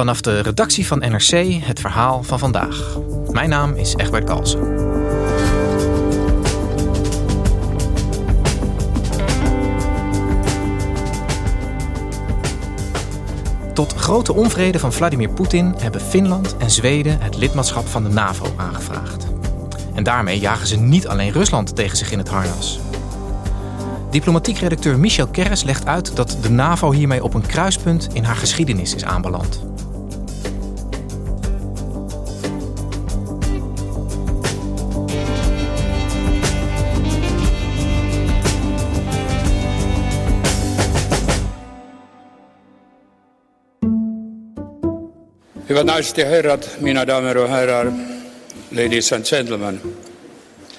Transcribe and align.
Vanaf 0.00 0.20
de 0.20 0.40
redactie 0.40 0.86
van 0.86 0.98
NRC 0.98 1.62
het 1.62 1.80
verhaal 1.80 2.22
van 2.22 2.38
vandaag. 2.38 2.98
Mijn 3.30 3.48
naam 3.48 3.74
is 3.74 3.94
Egbert 3.96 4.24
Kalsen. 4.24 4.60
Tot 13.74 13.94
grote 13.94 14.34
onvrede 14.34 14.78
van 14.78 14.92
Vladimir 14.92 15.28
Poetin 15.28 15.74
hebben 15.78 16.00
Finland 16.00 16.56
en 16.56 16.70
Zweden 16.70 17.20
het 17.20 17.36
lidmaatschap 17.36 17.86
van 17.86 18.02
de 18.02 18.08
NAVO 18.08 18.46
aangevraagd. 18.56 19.26
En 19.94 20.02
daarmee 20.02 20.38
jagen 20.38 20.66
ze 20.66 20.76
niet 20.76 21.08
alleen 21.08 21.32
Rusland 21.32 21.76
tegen 21.76 21.96
zich 21.96 22.12
in 22.12 22.18
het 22.18 22.28
harnas. 22.28 22.80
Diplomatiek 24.10 24.58
redacteur 24.58 24.98
Michel 24.98 25.26
Kerres 25.26 25.62
legt 25.62 25.86
uit 25.86 26.16
dat 26.16 26.36
de 26.42 26.50
NAVO 26.50 26.92
hiermee 26.92 27.24
op 27.24 27.34
een 27.34 27.46
kruispunt 27.46 28.08
in 28.12 28.24
haar 28.24 28.36
geschiedenis 28.36 28.94
is 28.94 29.04
aanbeland. 29.04 29.69
Hyvät 45.70 45.86
naiset 45.86 46.18
ja 46.18 46.26
herrat, 46.26 46.76
mina 46.80 47.06
damer 47.06 47.36
och 47.36 47.48
herrar, 47.48 47.92
ladies 48.72 49.12
and 49.12 49.24
gentlemen, 49.24 49.80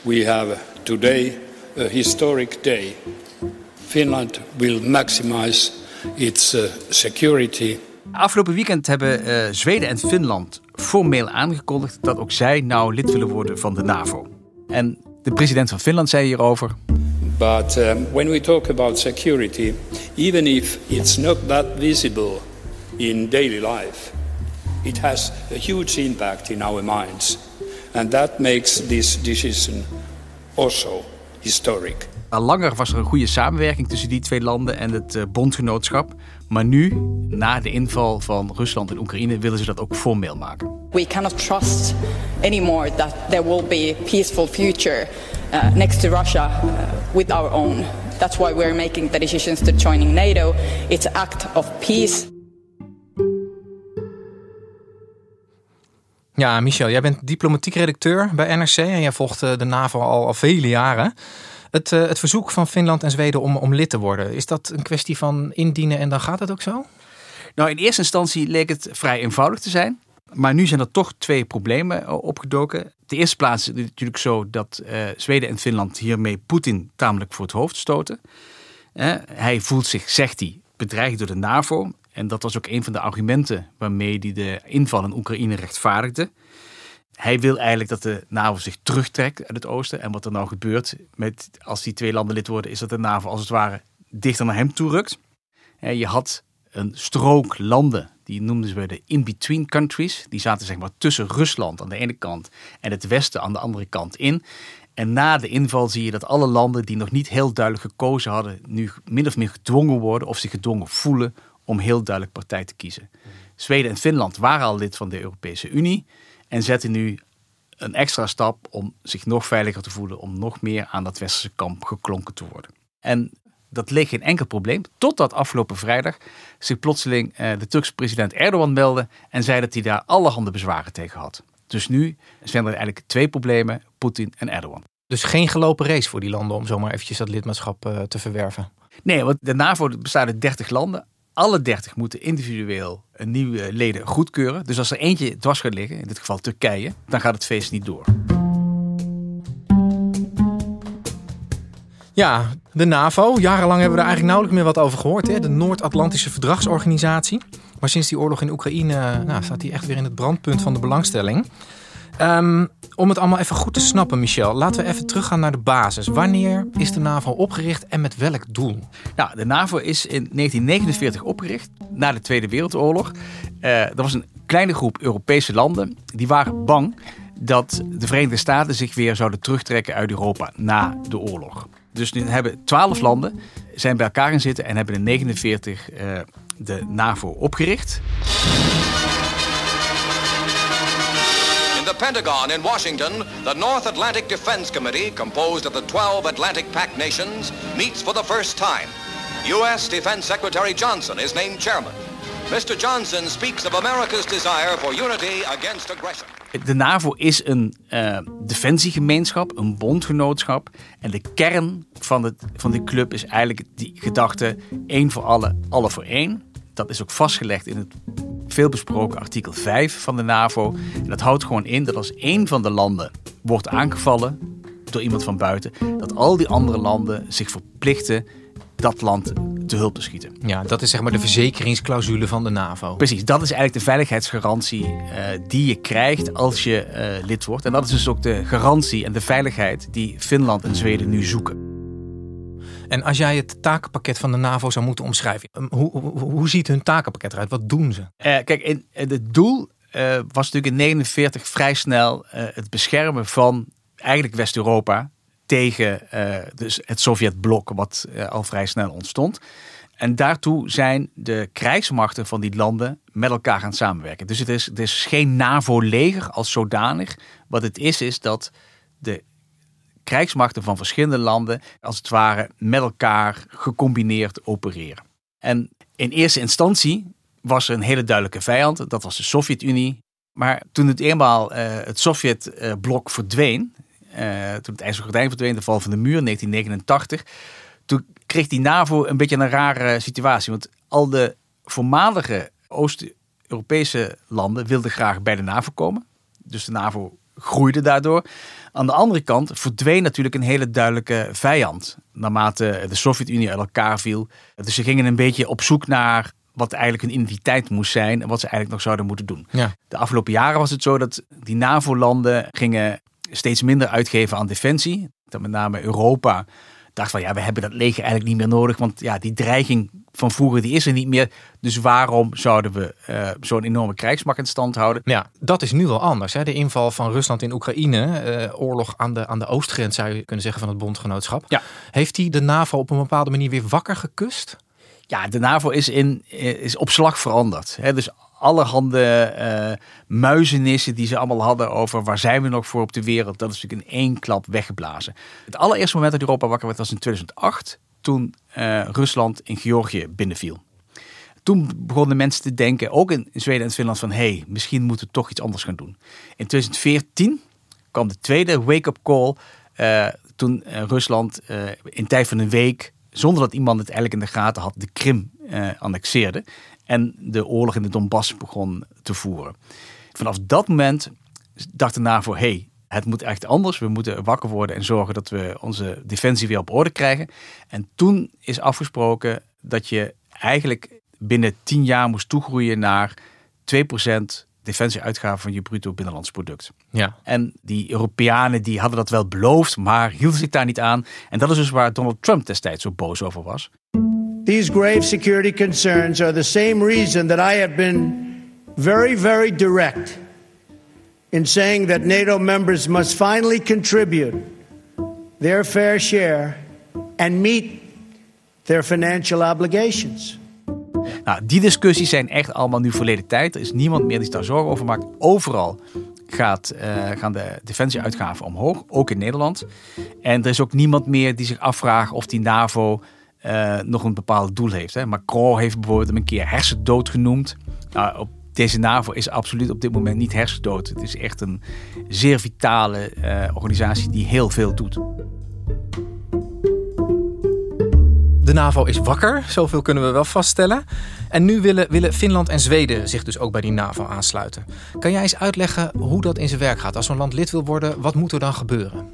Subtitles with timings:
[0.06, 1.32] we have today
[1.78, 2.96] a historic day.
[3.88, 5.72] Finland will maximize
[6.18, 7.78] its uh, security.
[8.14, 13.28] Afgelopen weekend hebben uh, Zweden en Finland formeel aangekondigd dat ook zij nou lid willen
[13.28, 14.28] worden van de NAVO.
[14.68, 16.70] En de president van Finland zei hierover.
[17.38, 19.74] But um, when we talk about security,
[20.16, 22.38] even if it's not that visible
[22.98, 24.12] in daily life,
[24.84, 27.38] it has a huge impact in our minds.
[27.94, 29.84] And that makes this decision
[30.56, 31.04] also
[31.40, 32.10] historic.
[32.30, 36.14] Al langer was er een goede samenwerking tussen die twee landen en het uh, bondgenootschap.
[36.48, 36.94] Maar nu,
[37.30, 40.72] na de inval van Rusland en Oekraïne, willen ze dat ook formeel maken.
[40.92, 41.94] We cannot trust
[42.44, 45.08] anymore that there will be a peaceful future
[45.54, 46.72] uh, next to Russia uh,
[47.14, 47.86] with our own.
[48.18, 50.54] That's why we're making the decisions to joining NATO.
[50.88, 52.31] It's an act of peace.
[56.36, 60.34] Ja, Michel, jij bent diplomatiek redacteur bij NRC en jij volgt de NAVO al, al
[60.34, 61.14] vele jaren.
[61.72, 64.72] Het, uh, het verzoek van Finland en Zweden om, om lid te worden, is dat
[64.76, 66.86] een kwestie van indienen en dan gaat het ook zo?
[67.56, 70.00] Nou, in eerste instantie leek het vrij eenvoudig te zijn.
[70.34, 72.94] Maar nu zijn er toch twee problemen eh, opgedoken.
[73.06, 74.82] De eerste plaats is het natuurlijk zo dat
[75.18, 78.20] Zweden en Finland hiermee Poetin tamelijk voor het hoofd stoten.
[79.32, 81.92] Hij voelt zich, zegt hij, bedreigd door de NAVO.
[82.12, 86.32] En dat was ook een van de argumenten waarmee hij de inval in Oekraïne rechtvaardigde.
[87.14, 90.02] Hij wil eigenlijk dat de NAVO zich terugtrekt uit het oosten.
[90.02, 92.98] En wat er nou gebeurt met, als die twee landen lid worden, is dat de
[92.98, 95.20] NAVO als het ware dichter naar hem toe rukt.
[95.80, 100.26] Je had een strook landen, die noemden ze de in-between countries.
[100.30, 102.50] Die zaten zeg maar tussen Rusland aan de ene kant
[102.80, 104.44] en het westen aan de andere kant in.
[104.94, 108.32] En na de inval zie je dat alle landen die nog niet heel duidelijk gekozen
[108.32, 111.36] hadden, nu min of meer gedwongen worden of zich gedwongen voelen
[111.66, 113.10] om heel duidelijk partij te kiezen.
[113.56, 116.06] Zweden en Finland waren al lid van de Europese Unie
[116.48, 117.20] en zetten nu
[117.78, 121.52] een extra stap om zich nog veiliger te voelen, om nog meer aan dat westerse
[121.56, 122.72] kamp geklonken te worden.
[123.00, 123.32] En
[123.70, 126.18] dat leek geen enkel probleem, totdat afgelopen vrijdag
[126.60, 130.94] zich plotseling eh, de Turkse president Erdogan meldde en zei dat hij daar allerhande bezwaren
[130.94, 131.44] tegen had.
[131.68, 134.84] Dus nu zijn er eigenlijk twee problemen, Poetin en Erdogan.
[135.08, 138.72] Dus geen gelopen race voor die landen om zomaar eventjes dat lidmaatschap uh, te verwerven?
[139.04, 141.08] Nee, want de NAVO bestaat uit 30 landen.
[141.34, 144.64] Alle 30 moeten individueel een nieuwe leden goedkeuren.
[144.64, 147.72] Dus als er eentje dwars gaat liggen, in dit geval Turkije, dan gaat het feest
[147.72, 148.06] niet door.
[152.14, 153.36] Ja, de NAVO.
[153.40, 155.28] Jarenlang hebben we er eigenlijk nauwelijks meer wat over gehoord.
[155.28, 155.40] Hè?
[155.40, 157.42] De Noord-Atlantische Verdragsorganisatie.
[157.80, 160.74] Maar sinds die oorlog in Oekraïne nou, staat die echt weer in het brandpunt van
[160.74, 161.46] de belangstelling.
[162.22, 165.58] Um, om het allemaal even goed te snappen, Michel, laten we even teruggaan naar de
[165.58, 166.08] basis.
[166.08, 168.80] Wanneer is de NAVO opgericht en met welk doel?
[169.16, 173.12] Nou, de NAVO is in 1949 opgericht, na de Tweede Wereldoorlog.
[173.62, 176.96] Uh, er was een kleine groep Europese landen die waren bang
[177.40, 181.68] dat de Verenigde Staten zich weer zouden terugtrekken uit Europa na de oorlog.
[181.94, 183.40] Dus nu hebben twaalf landen
[183.76, 186.20] zijn bij elkaar gaan zitten en hebben in 1949 uh,
[186.58, 188.02] de NAVO opgericht.
[191.94, 197.52] Pentagon in Washington, the North Atlantic Defense Committee, composed of the 12 Atlantic Pact nations,
[197.78, 198.88] meets for the first time.
[199.46, 199.90] U.S.
[199.90, 201.94] Defense Secretary Johnson is named chairman.
[202.50, 202.78] Mr.
[202.78, 206.28] Johnson speaks of America's desire for unity against aggression.
[206.66, 210.70] De NAVO is een uh, defensiegemeenschap, een bondgenootschap.
[211.00, 215.56] En de kern van, het, van die club is eigenlijk die gedachte: één voor alle,
[215.70, 216.44] alle voor één.
[216.74, 217.94] Dat is ook vastgelegd in het
[218.54, 220.76] veelbesproken artikel 5 van de NAVO.
[221.04, 223.12] En dat houdt gewoon in dat als één van de landen
[223.42, 224.40] wordt aangevallen
[224.92, 228.26] door iemand van buiten, dat al die andere landen zich verplichten
[228.76, 229.34] dat land
[229.68, 230.36] te hulp te schieten.
[230.46, 232.96] Ja, dat is zeg maar de verzekeringsclausule van de NAVO.
[232.96, 234.94] Precies, dat is eigenlijk de veiligheidsgarantie uh,
[235.48, 237.66] die je krijgt als je uh, lid wordt.
[237.66, 241.24] En dat is dus ook de garantie en de veiligheid die Finland en Zweden nu
[241.24, 241.71] zoeken.
[242.92, 246.68] En als jij het takenpakket van de NAVO zou moeten omschrijven, hoe, hoe, hoe ziet
[246.68, 247.50] hun takenpakket eruit?
[247.50, 248.02] Wat doen ze?
[248.02, 249.70] Uh, kijk, in, het doel
[250.28, 253.66] was natuurlijk in 1949 vrij snel het beschermen van
[253.96, 255.12] eigenlijk West-Europa
[255.46, 256.08] tegen
[256.56, 259.40] dus het Sovjetblok, wat al vrij snel ontstond.
[259.96, 264.28] En daartoe zijn de krijgsmachten van die landen met elkaar gaan samenwerken.
[264.28, 267.18] Dus het is, het is geen NAVO-leger als zodanig.
[267.48, 268.52] Wat het is, is dat
[269.00, 269.24] de
[270.04, 275.04] krijgsmachten van verschillende landen, als het ware, met elkaar gecombineerd opereren.
[275.40, 277.06] En in eerste instantie
[277.42, 280.00] was er een hele duidelijke vijand, dat was de Sovjet-Unie.
[280.32, 283.76] Maar toen het eenmaal uh, het Sovjetblok verdween,
[284.20, 287.26] uh, toen het IJzeren Gordijn verdween, de val van de muur in 1989.
[287.86, 290.52] Toen kreeg die NAVO een beetje een rare situatie.
[290.52, 296.06] Want al de voormalige Oost-Europese landen wilden graag bij de NAVO komen.
[296.44, 298.26] Dus de NAVO groeide daardoor.
[298.72, 301.98] Aan de andere kant verdween natuurlijk een hele duidelijke vijand.
[302.14, 304.28] Naarmate de Sovjet-Unie uit elkaar viel.
[304.56, 308.28] Dus ze gingen een beetje op zoek naar wat eigenlijk hun identiteit moest zijn en
[308.28, 309.48] wat ze eigenlijk nog zouden moeten doen.
[309.52, 309.76] Ja.
[309.88, 315.10] De afgelopen jaren was het zo dat die NAVO-landen gingen steeds minder uitgeven aan defensie.
[315.26, 316.46] Dat met name Europa
[317.02, 318.78] dacht van ja, we hebben dat leger eigenlijk niet meer nodig.
[318.78, 321.32] Want ja, die dreiging van vroeger die is er niet meer.
[321.60, 325.02] Dus waarom zouden we uh, zo'n enorme krijgsmacht in stand houden?
[325.06, 326.34] Ja, dat is nu wel anders.
[326.34, 326.44] Hè?
[326.44, 330.26] De inval van Rusland in Oekraïne, uh, oorlog aan de, aan de oostgrens zou je
[330.26, 331.44] kunnen zeggen van het bondgenootschap.
[331.48, 331.62] Ja.
[331.92, 334.58] Heeft hij de NAVO op een bepaalde manier weer wakker gekust?
[335.02, 336.24] Ja, de NAVO is, in,
[336.60, 337.78] is op slag veranderd.
[337.82, 337.94] Hè?
[337.94, 338.10] Dus
[338.42, 343.04] allerhande uh, muizenissen die ze allemaal hadden over waar zijn we nog voor op de
[343.04, 343.38] wereld.
[343.40, 345.14] Dat is natuurlijk in één klap weggeblazen.
[345.46, 347.80] Het allereerste moment dat Europa wakker werd was in 2008.
[348.02, 350.64] Toen uh, Rusland in Georgië binnenviel.
[351.44, 355.06] Toen begonnen mensen te denken, ook in Zweden en Finland, van hé, hey, misschien moeten
[355.06, 355.98] we toch iets anders gaan doen.
[356.36, 357.42] In 2014
[357.92, 359.36] kwam de tweede wake-up call.
[359.78, 361.40] Uh, toen Rusland
[361.84, 364.90] in tijd van een week, zonder dat iemand het eigenlijk in de gaten had, de
[364.94, 365.32] Krim
[365.80, 366.44] annexeerde
[366.92, 369.56] en de oorlog in de Donbass begon te voeren.
[370.12, 371.10] Vanaf dat moment
[371.74, 373.80] dacht de NAVO, hey, het moet echt anders.
[373.80, 377.28] We moeten wakker worden en zorgen dat we onze defensie weer op orde krijgen.
[377.68, 383.14] En toen is afgesproken dat je eigenlijk binnen tien jaar moest toegroeien naar
[383.76, 386.72] 2% defensieuitgaven van je bruto binnenlands product.
[386.90, 387.16] Ja.
[387.24, 391.06] En die Europeanen die hadden dat wel beloofd, maar hielden zich daar niet aan.
[391.30, 393.70] En dat is dus waar Donald Trump destijds zo boos over was.
[394.52, 400.18] These grave security concerns are the same reason that I have been very, very direct
[401.30, 404.34] in saying that NATO members must finally contribute
[405.40, 406.58] their fair share
[407.18, 407.82] and meet
[408.64, 410.38] their financial obligations.
[411.24, 413.56] Nou, die discussies zijn echt allemaal nu verleden tijd.
[413.56, 415.06] Er is niemand meer die daar zorgen over maakt.
[415.18, 415.80] Overal
[416.28, 419.66] gaat, uh, gaan de defensieuitgaven omhoog, ook in Nederland.
[420.22, 423.02] En er is ook niemand meer die zich afvraagt of die NAVO
[423.46, 424.94] uh, nog een bepaald doel heeft.
[424.94, 425.06] Hè.
[425.06, 427.58] Macron heeft bijvoorbeeld hem een keer hersendood genoemd.
[427.92, 430.90] Nou, op deze NAVO is absoluut op dit moment niet hersendood.
[430.90, 431.62] Het is echt een
[432.08, 434.94] zeer vitale uh, organisatie die heel veel doet.
[438.42, 440.84] De NAVO is wakker, zoveel kunnen we wel vaststellen.
[441.30, 444.66] En nu willen, willen Finland en Zweden zich dus ook bij die NAVO aansluiten.
[445.00, 446.96] Kan jij eens uitleggen hoe dat in zijn werk gaat?
[446.96, 449.06] Als zo'n land lid wil worden, wat moet er dan gebeuren?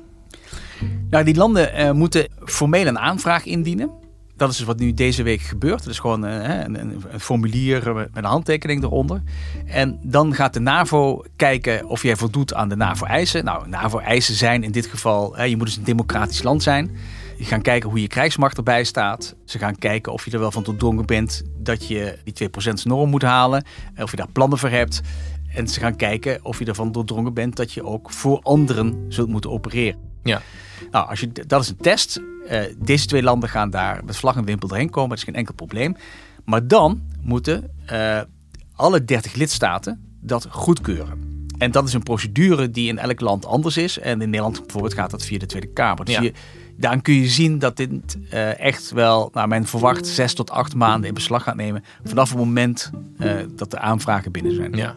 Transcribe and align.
Nou, 1.09 1.23
die 1.23 1.35
landen 1.35 1.79
uh, 1.79 1.91
moeten 1.91 2.27
formeel 2.45 2.87
een 2.87 2.99
aanvraag 2.99 3.45
indienen 3.45 3.91
dat 4.37 4.49
is 4.49 4.57
dus 4.57 4.65
wat 4.65 4.79
nu 4.79 4.93
deze 4.93 5.23
week 5.23 5.41
gebeurt. 5.41 5.79
Het 5.79 5.89
is 5.89 5.99
gewoon 5.99 6.25
uh, 6.25 6.59
een, 6.59 6.79
een, 6.79 7.19
formulier 7.19 7.93
met 7.93 8.09
een 8.13 8.23
handtekening 8.23 8.83
eronder. 8.83 9.21
En 9.65 9.99
dan 10.03 10.33
gaat 10.33 10.53
de 10.53 10.59
NAVO 10.59 11.23
kijken 11.35 11.85
of 11.85 12.03
jij 12.03 12.15
voldoet 12.15 12.53
aan 12.53 12.69
de 12.69 12.75
NAVO-eisen. 12.75 13.45
Nou, 13.45 13.69
NAVO-eisen 13.69 14.35
zijn 14.35 14.63
in 14.63 14.71
dit 14.71 14.85
geval, 14.85 15.43
je 15.43 15.57
moet 15.57 15.65
dus 15.65 15.77
een 15.77 15.83
democratisch 15.83 16.43
land 16.43 16.63
zijn. 16.63 16.91
Je 17.37 17.45
gaan 17.45 17.61
kijken 17.61 17.89
hoe 17.89 18.01
je 18.01 18.07
krijgsmacht 18.07 18.57
erbij 18.57 18.83
staat. 18.83 19.35
Ze 19.45 19.57
gaan 19.57 19.77
kijken 19.77 20.13
of 20.13 20.25
je 20.25 20.31
er 20.31 20.39
wel 20.39 20.51
van 20.51 20.63
doordrongen 20.63 21.05
bent 21.05 21.43
dat 21.57 21.87
je 21.87 22.17
die 22.23 22.49
2% 22.49 22.83
norm 22.83 23.09
moet 23.09 23.21
halen. 23.21 23.63
Of 23.97 24.11
je 24.11 24.17
daar 24.17 24.31
plannen 24.31 24.57
voor 24.57 24.69
hebt. 24.69 25.01
En 25.53 25.67
ze 25.67 25.79
gaan 25.79 25.95
kijken 25.95 26.45
of 26.45 26.59
je 26.59 26.65
ervan 26.65 26.91
doordrongen 26.91 27.33
bent 27.33 27.55
dat 27.55 27.73
je 27.73 27.83
ook 27.83 28.11
voor 28.11 28.39
anderen 28.41 29.05
zult 29.09 29.29
moeten 29.29 29.51
opereren. 29.51 29.99
Ja. 30.23 30.41
Nou, 30.91 31.09
als 31.09 31.19
je, 31.19 31.31
dat 31.47 31.61
is 31.61 31.69
een 31.69 31.77
test. 31.77 32.21
Uh, 32.51 32.61
deze 32.77 33.05
twee 33.05 33.23
landen 33.23 33.49
gaan 33.49 33.69
daar 33.69 34.05
met 34.05 34.17
vlag 34.17 34.35
en 34.35 34.45
wimpel 34.45 34.67
doorheen 34.67 34.89
komen. 34.89 35.09
Dat 35.09 35.17
is 35.17 35.23
geen 35.23 35.35
enkel 35.35 35.53
probleem. 35.53 35.95
Maar 36.45 36.67
dan 36.67 37.01
moeten 37.21 37.71
uh, 37.91 38.19
alle 38.75 39.05
30 39.05 39.33
lidstaten 39.33 40.01
dat 40.21 40.47
goedkeuren. 40.49 41.35
En 41.57 41.71
dat 41.71 41.87
is 41.87 41.93
een 41.93 42.03
procedure 42.03 42.71
die 42.71 42.87
in 42.87 42.97
elk 42.97 43.19
land 43.19 43.45
anders 43.45 43.77
is. 43.77 43.99
En 43.99 44.21
in 44.21 44.29
Nederland 44.29 44.61
bijvoorbeeld 44.61 44.93
gaat 44.93 45.11
dat 45.11 45.25
via 45.25 45.37
de 45.37 45.45
Tweede 45.45 45.67
Kamer. 45.67 46.05
Dus 46.05 46.15
Ja. 46.15 46.21
je, 46.21 46.33
daarin 46.77 47.01
kun 47.01 47.13
je 47.13 47.27
zien 47.27 47.59
dat 47.59 47.77
dit 47.77 48.17
eh, 48.29 48.59
echt 48.59 48.91
wel, 48.91 49.29
nou 49.33 49.47
men 49.47 49.65
verwacht, 49.65 50.07
zes 50.07 50.33
tot 50.33 50.49
acht 50.49 50.75
maanden 50.75 51.07
in 51.07 51.13
beslag 51.13 51.43
gaat 51.43 51.55
nemen. 51.55 51.83
Vanaf 52.03 52.29
het 52.29 52.37
moment 52.37 52.91
eh, 53.17 53.35
dat 53.55 53.71
de 53.71 53.79
aanvragen 53.79 54.31
binnen 54.31 54.55
zijn. 54.55 54.75
Ja. 54.75 54.95